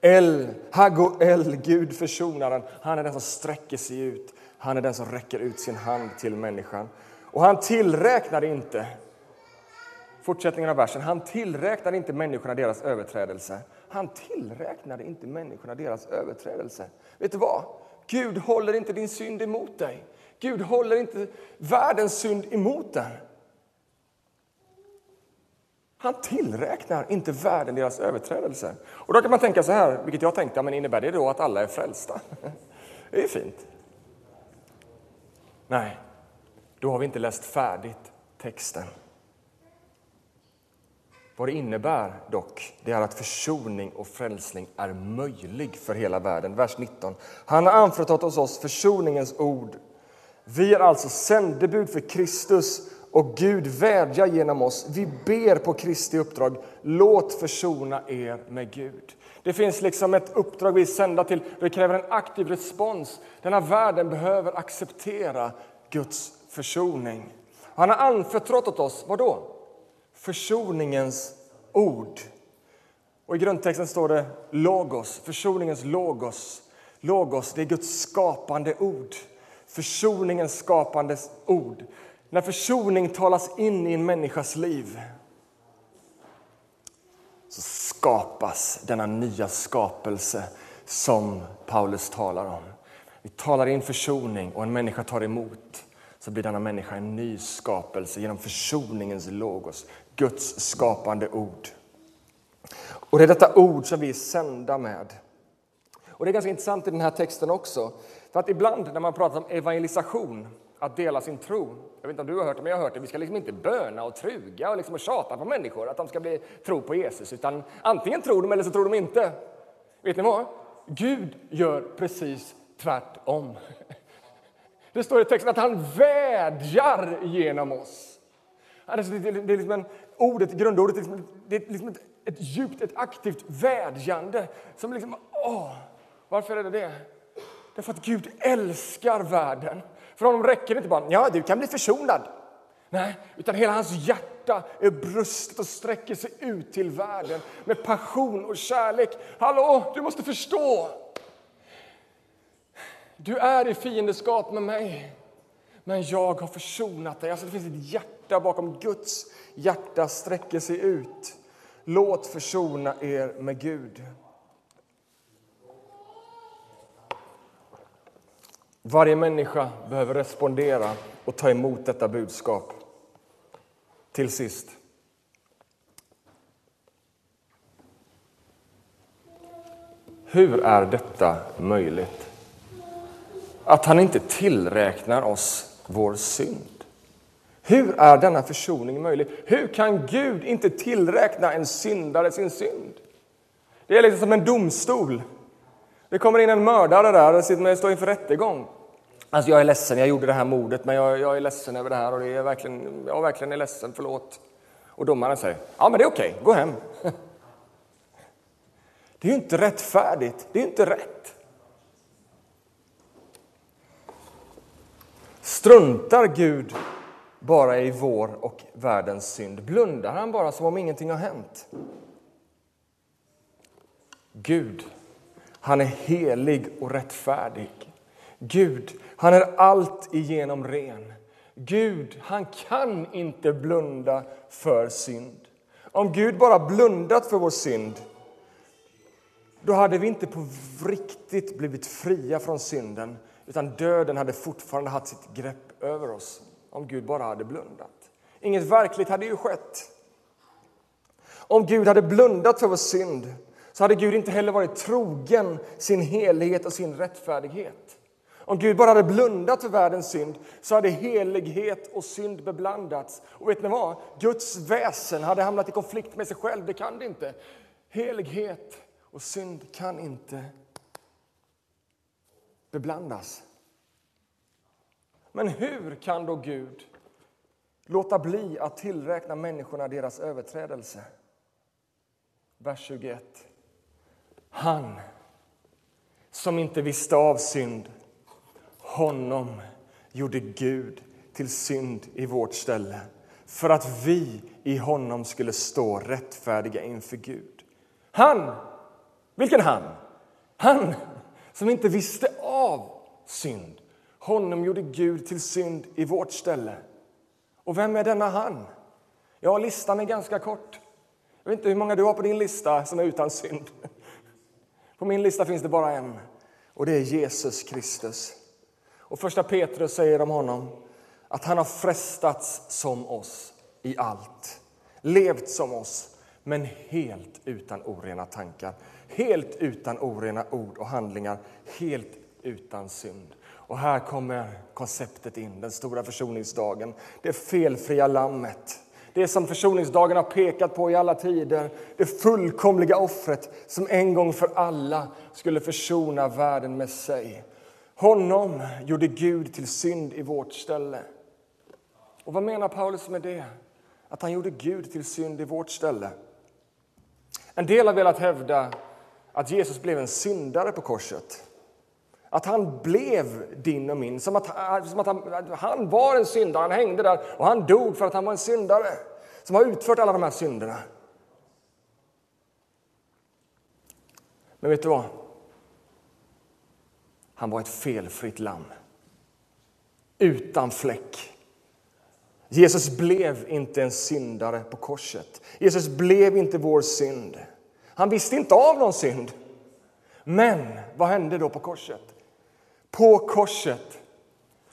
[0.00, 4.34] El, Hago El, Gud försonaren, han är den som sträcker sig ut.
[4.58, 6.88] Han är den som räcker ut sin hand till människan.
[7.24, 8.86] Och han tillräknar inte,
[10.22, 13.58] fortsättningen av versen, han tillräknar inte människorna deras överträdelse.
[13.88, 16.86] Han tillräknade inte människorna deras överträdelse.
[17.18, 17.64] Vet du vad?
[18.06, 20.04] Gud håller inte din synd emot dig.
[20.40, 21.26] Gud håller inte
[21.58, 23.20] världens synd emot dig.
[25.98, 28.74] Han tillräknar inte världen deras överträdelser.
[28.86, 31.40] Och då kan man tänka så här, vilket jag tänkte, men innebär det då att
[31.40, 32.20] alla är frälsta?
[33.10, 33.66] Det är ju fint.
[35.68, 35.98] Nej,
[36.80, 38.84] då har vi inte läst färdigt texten.
[41.36, 46.56] Vad det innebär dock, det är att försoning och frälsning är möjlig för hela världen.
[46.56, 47.14] Vers 19.
[47.44, 49.76] Han har anförtrott hos oss försoningens ord.
[50.44, 54.86] Vi är alltså sändebud för Kristus och Gud vädjar genom oss.
[54.90, 59.12] Vi ber på Kristi uppdrag, låt försona er med Gud.
[59.42, 63.20] Det finns liksom ett uppdrag vi är sända till, det kräver en aktiv respons.
[63.42, 65.50] Denna världen behöver acceptera
[65.90, 67.32] Guds försoning.
[67.74, 69.61] Han har anförtrott åt oss, vad då?
[70.22, 71.34] Försoningens
[71.72, 72.20] ord.
[73.26, 76.62] Och I grundtexten står det logos, försoningens logos.
[77.00, 79.14] Logos, det är Guds skapande ord.
[79.66, 81.84] försoningens skapande ord,
[82.30, 85.00] när försoning talas in i en människas liv
[87.48, 90.44] så skapas denna nya skapelse
[90.84, 92.62] som Paulus talar om.
[93.22, 95.84] Vi talar in försoning och en människa tar emot
[96.24, 101.68] så blir denna människa en ny skapelse genom försoningens logos, Guds skapande ord.
[103.10, 105.12] Och Det är detta ord som vi är sända med.
[106.10, 107.92] Och Det är ganska intressant i den här texten också.
[108.32, 110.48] För att ibland när man pratar om evangelisation,
[110.82, 111.76] att dela sin tro.
[112.00, 113.00] Jag vet inte om du har hört det, men jag har hört det.
[113.00, 116.08] Vi ska liksom inte böna och truga och, liksom och tjata på människor att de
[116.08, 117.32] ska bli tro på Jesus.
[117.32, 119.32] Utan antingen tror de eller så tror de inte.
[120.02, 120.46] Vet ni vad?
[120.86, 123.56] Gud gör precis tvärtom.
[124.92, 128.18] Det står i texten att han vädjar genom oss.
[128.86, 129.84] Det är liksom en,
[130.16, 134.48] ordet, grundordet, liksom, det är liksom ett, ett djupt, ett aktivt vädjande.
[134.76, 135.72] Som liksom, åh,
[136.28, 136.92] varför är det det?
[137.74, 139.80] Därför att Gud älskar världen.
[140.16, 142.22] För honom räcker det inte bara, ja du kan bli försonad.
[142.90, 148.44] Nej, utan hela hans hjärta är brustet och sträcker sig ut till världen med passion
[148.44, 149.10] och kärlek.
[149.38, 150.88] Hallå, du måste förstå!
[153.16, 155.12] Du är i fiendeskap med mig,
[155.84, 157.30] men jag har försonat dig.
[157.30, 161.36] Alltså det finns ett hjärta bakom Guds hjärta sträcker sig ut.
[161.84, 164.02] Låt försona er med Gud.
[168.82, 170.92] Varje människa behöver respondera
[171.24, 172.72] och ta emot detta budskap.
[174.12, 174.68] Till sist.
[180.24, 182.28] Hur är detta möjligt?
[183.64, 186.84] Att han inte tillräknar oss vår synd.
[187.62, 189.26] Hur är denna försoning möjlig?
[189.46, 192.92] Hur kan Gud inte tillräkna en syndare sin synd?
[193.86, 195.22] Det är liksom som en domstol.
[196.08, 198.66] Det kommer in en mördare där och står inför rättegång.
[199.30, 201.90] Alltså jag är ledsen, jag gjorde det här mordet, men jag, jag är ledsen över
[201.90, 204.40] det här och det är verkligen, jag verkligen är ledsen, förlåt.
[204.88, 206.72] Och domaren säger, ja men det är okej, gå hem.
[209.18, 211.34] Det är ju inte rättfärdigt, det är inte rätt.
[215.62, 216.74] Struntar Gud
[217.40, 219.62] bara i vår och världens synd?
[219.62, 221.68] Blundar han bara som om ingenting har hänt?
[224.32, 224.84] Gud,
[225.60, 227.70] han är helig och rättfärdig.
[228.38, 231.12] Gud, han är allt igenom ren.
[231.54, 235.40] Gud, han kan inte blunda för synd.
[235.92, 237.94] Om Gud bara blundat för vår synd
[239.60, 240.46] då hade vi inte på
[240.86, 243.16] riktigt blivit fria från synden
[243.52, 248.10] utan döden hade fortfarande haft sitt grepp över oss om Gud bara hade blundat.
[248.40, 249.90] Inget verkligt hade ju skett.
[251.36, 253.34] Om Gud hade blundat för vår synd
[253.72, 257.98] så hade Gud inte heller varit trogen sin helighet och sin rättfärdighet.
[258.38, 263.22] Om Gud bara hade blundat för världens synd så hade helighet och synd beblandats.
[263.26, 263.96] Och vet ni vad?
[264.20, 266.66] Guds väsen hade hamnat i konflikt med sig själv.
[266.66, 267.34] Det kan det inte.
[267.88, 268.76] Helighet
[269.10, 270.44] och synd kan inte
[272.72, 273.42] beblandas.
[275.32, 276.86] Men hur kan då Gud
[277.86, 281.04] låta bli att tillräkna människorna deras överträdelse?
[282.58, 283.46] Vers 21.
[284.50, 285.00] Han
[286.30, 287.88] som inte visste av synd,
[288.78, 289.62] honom
[290.12, 293.00] gjorde Gud till synd i vårt ställe
[293.46, 297.64] för att vi i honom skulle stå rättfärdiga inför Gud.
[298.10, 298.54] Han!
[299.34, 299.82] Vilken han?
[300.56, 300.94] Han
[301.52, 302.26] som inte visste
[303.32, 303.80] synd.
[304.18, 306.76] Honom gjorde Gud till synd i vårt ställe.
[307.64, 308.66] Och vem är denna han?
[309.40, 310.80] Ja, listan är ganska kort.
[311.42, 313.70] Jag vet inte hur många du har på din lista som är utan synd.
[314.98, 316.18] På min lista finns det bara en,
[316.74, 318.32] och det är Jesus Kristus.
[318.98, 320.68] Och första Petrus säger om honom
[321.28, 324.60] att han har frestats som oss i allt,
[325.00, 328.74] levt som oss, men helt utan orena tankar,
[329.08, 331.38] helt utan orena ord och handlingar,
[331.78, 333.34] helt utan synd.
[333.44, 338.78] Och här kommer konceptet in, den stora försoningsdagen, det felfria lammet.
[339.14, 344.32] Det som försoningsdagen har pekat på i alla tider, det fullkomliga offret som en gång
[344.32, 347.44] för alla skulle försona världen med sig.
[347.94, 351.02] Honom gjorde Gud till synd i vårt ställe.
[352.24, 353.44] Och vad menar Paulus med det?
[354.08, 356.10] Att han gjorde Gud till synd i vårt ställe?
[357.54, 358.70] En del har velat hävda
[359.32, 361.44] att Jesus blev en syndare på korset.
[362.34, 366.16] Att han blev din och min, som att, äh, som att han, äh, han var
[366.16, 366.62] en syndare.
[366.62, 368.86] Han hängde där och han dog för att han var en syndare
[369.42, 370.78] som har utfört alla de här synderna.
[374.60, 375.04] Men vet du vad?
[377.34, 378.64] Han var ett felfritt lamm.
[380.18, 381.32] utan fläck.
[382.48, 385.42] Jesus blev inte en syndare på korset.
[385.58, 387.38] Jesus blev inte vår synd.
[387.86, 389.32] Han visste inte av någon synd.
[390.24, 392.11] Men vad hände då på korset?
[392.96, 393.98] På korset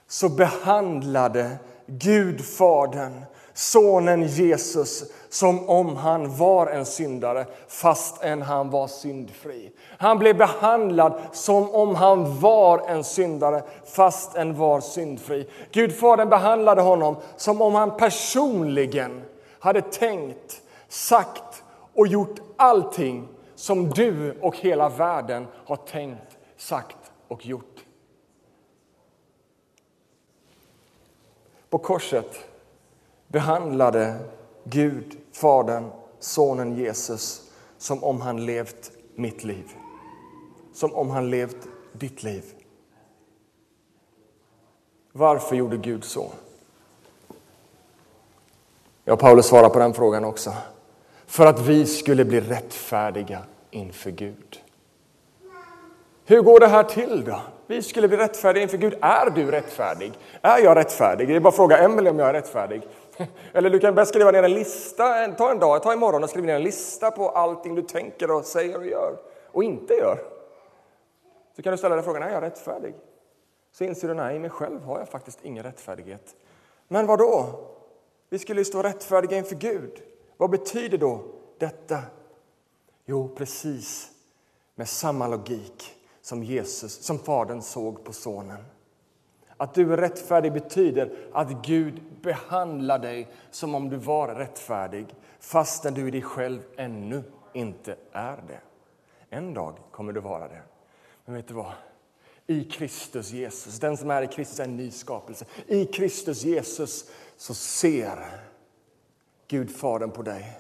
[0.08, 8.88] så behandlade Gud Fadern sonen Jesus som om han var en syndare fastän han var
[8.88, 9.72] syndfri.
[9.98, 15.48] Han blev behandlad som om han var en syndare fastän var syndfri.
[15.72, 19.22] Gud Fadern behandlade honom som om han personligen
[19.60, 21.64] hade tänkt, sagt
[21.96, 27.86] och gjort allting som du och hela världen har tänkt, sagt och gjort.
[31.70, 32.36] På korset
[33.28, 34.20] behandlade
[34.64, 39.72] Gud, Fadern, Sonen Jesus som om han levt mitt liv.
[40.74, 42.44] Som om han levt ditt liv.
[45.12, 46.32] Varför gjorde Gud så?
[49.04, 50.54] Ja, Paulus svarar på den frågan också.
[51.26, 54.62] För att vi skulle bli rättfärdiga inför Gud.
[56.26, 57.42] Hur går det här till då?
[57.70, 58.98] Vi skulle bli rättfärdiga inför Gud.
[59.02, 60.14] Är du rättfärdig?
[60.42, 61.28] Är jag rättfärdig?
[61.28, 62.88] Det är bara att fråga Emelie om jag är rättfärdig.
[63.54, 66.46] Eller du kan börja skriva ner en lista, ta en dag, ta imorgon och skriv
[66.46, 69.18] ner en lista på allting du tänker och säger och gör
[69.52, 70.20] och inte gör.
[71.56, 72.96] Så kan du ställa dig frågan, är jag rättfärdig?
[73.72, 76.36] Så inser du, nej, i mig själv har jag faktiskt ingen rättfärdighet.
[76.88, 77.50] Men vad då?
[78.30, 80.02] Vi skulle ju stå rättfärdiga inför Gud.
[80.38, 81.22] Vad betyder då
[81.58, 82.00] detta?
[83.06, 84.12] Jo, precis
[84.76, 85.99] med samma logik
[86.30, 88.66] som Jesus, som Fadern såg på Sonen.
[89.58, 95.94] Att du är rättfärdig betyder att Gud behandlar dig som om du var rättfärdig fastän
[95.94, 97.24] du i dig själv ännu
[97.54, 98.60] inte är det.
[99.30, 100.62] En dag kommer du vara det.
[101.26, 101.74] Men vet du vad?
[102.48, 105.46] I Kristus Jesus, den som är i Kristus är en ny skapelse.
[105.68, 108.42] I Kristus Jesus så ser
[109.48, 110.58] Gud Fadern på dig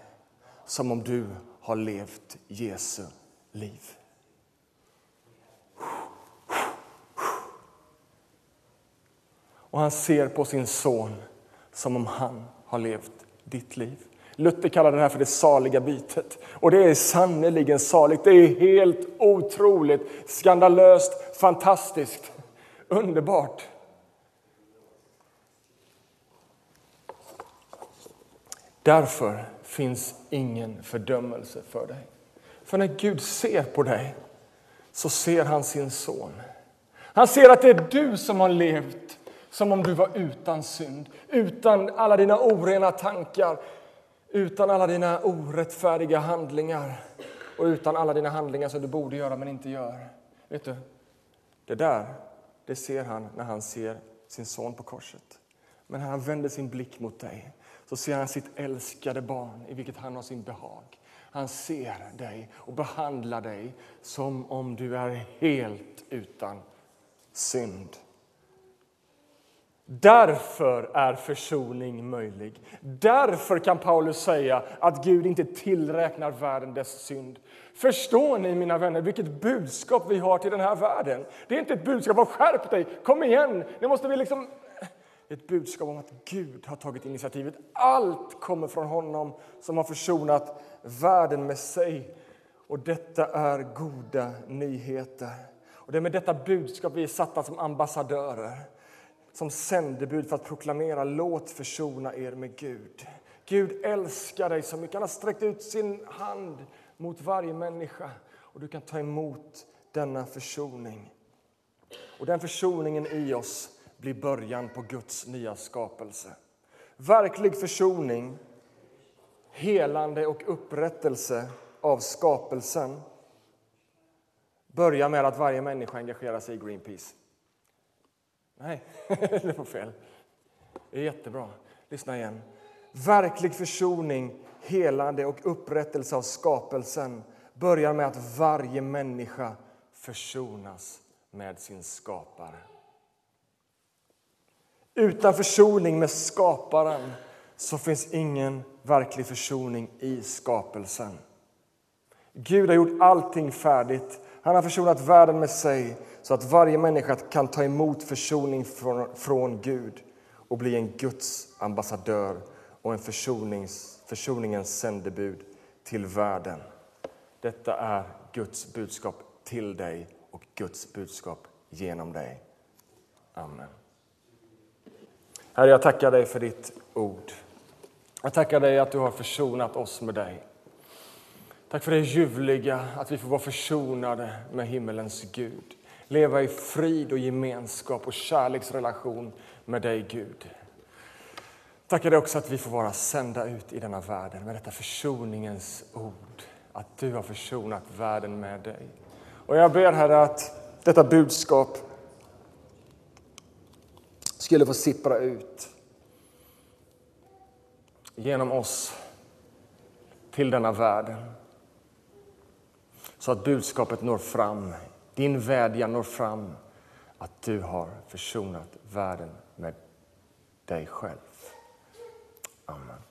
[0.65, 1.26] som om du
[1.61, 3.03] har levt Jesu
[3.51, 3.99] liv.
[9.72, 11.15] Och han ser på sin son
[11.74, 13.11] som om han har levt
[13.43, 13.97] ditt liv.
[14.36, 16.38] Luther kallar det här för det saliga bytet.
[16.45, 18.24] Och det är sannerligen saligt.
[18.24, 22.32] Det är helt otroligt, skandalöst, fantastiskt,
[22.88, 23.67] underbart.
[28.84, 32.07] Därför finns ingen fördömelse för dig.
[32.63, 34.15] För när Gud ser på dig
[34.91, 36.32] så ser han sin son.
[36.97, 39.18] Han ser att det är du som har levt
[39.50, 43.60] som om du var utan synd, utan alla dina orena tankar,
[44.30, 47.00] utan alla dina orättfärdiga handlingar
[47.58, 50.08] och utan alla dina handlingar som du borde göra men inte gör.
[50.47, 50.76] Vet du,
[51.66, 52.14] det där
[52.66, 55.39] det ser han när han ser sin son på korset.
[55.88, 57.52] Men när han vänder sin blick mot dig
[57.86, 60.84] så ser han sitt älskade barn i vilket han har sin behag.
[61.32, 66.62] Han ser dig och behandlar dig som om du är helt utan
[67.34, 67.97] synd.
[69.92, 72.62] Därför är försoning möjlig.
[72.82, 77.40] Därför kan Paulus säga att Gud inte tillräknar världen dess synd.
[77.74, 81.26] Förstår ni, mina vänner, vilket budskap vi har till den här världen?
[81.48, 84.48] Det är inte ett budskap om skärp dig, kom igen, nu måste vi liksom...
[85.30, 87.54] Ett budskap om att Gud har tagit initiativet.
[87.74, 92.16] Allt kommer från honom som har försonat världen med sig.
[92.68, 95.34] Och detta är goda nyheter.
[95.72, 98.79] Och det är med detta budskap vi är satta som ambassadörer
[99.34, 103.08] som sändebud för att proklamera låt försona er med Gud.
[103.46, 104.94] Gud älskar dig så mycket.
[104.94, 106.58] Han har sträckt ut sin hand
[106.98, 111.14] mot varje människa och du kan ta emot denna försoning.
[112.20, 116.36] Och den försoningen i oss blir början på Guds nya skapelse.
[116.98, 118.38] Verklig försoning,
[119.52, 121.50] helande och upprättelse
[121.82, 123.02] av skapelsen
[124.68, 127.16] börjar med att varje människa engagerar sig i Greenpeace.
[128.62, 129.91] Nej, det var fel.
[130.91, 131.49] Det är jättebra.
[131.89, 132.41] Lyssna igen.
[132.91, 139.55] Verklig försoning, helande och upprättelse av skapelsen börjar med att varje människa
[139.93, 140.99] försonas
[141.32, 142.57] med sin skapare.
[144.95, 147.12] Utan försoning med skaparen
[147.55, 151.18] så finns ingen verklig försoning i skapelsen.
[152.34, 154.20] Gud har gjort allting färdigt.
[154.42, 159.16] Han har försonat världen med sig så att varje människa kan ta emot försoning från,
[159.16, 159.94] från Gud
[160.32, 162.42] och bli en Guds ambassadör
[162.82, 165.40] och en försonings, försoningens sändebud
[165.84, 166.60] till världen.
[167.42, 172.44] Detta är Guds budskap till dig och Guds budskap genom dig.
[173.34, 173.68] Amen.
[175.54, 177.32] Herre, jag tackar dig för ditt ord.
[178.22, 180.44] Jag tackar dig att du har försonat oss med dig.
[181.70, 185.76] Tack för det ljuvliga, att vi får vara försonade med himmelens Gud.
[186.07, 189.32] Leva i frid och gemenskap och kärleksrelation
[189.65, 190.49] med dig, Gud.
[191.88, 195.84] Tackar dig också att vi får vara sända ut i denna världen med detta försoningens
[195.93, 196.43] ord.
[196.74, 198.88] Att du har försonat världen med dig.
[199.45, 200.51] Och jag ber Herre att
[200.84, 201.78] detta budskap
[204.38, 205.70] skulle få sippra ut
[208.15, 208.93] genom oss
[210.32, 211.39] till denna världen.
[213.20, 214.74] Så att budskapet når fram,
[215.15, 216.55] din vädjan når fram
[217.17, 219.74] att du har försonat världen med
[220.65, 221.17] dig själv.
[222.65, 223.09] Amen.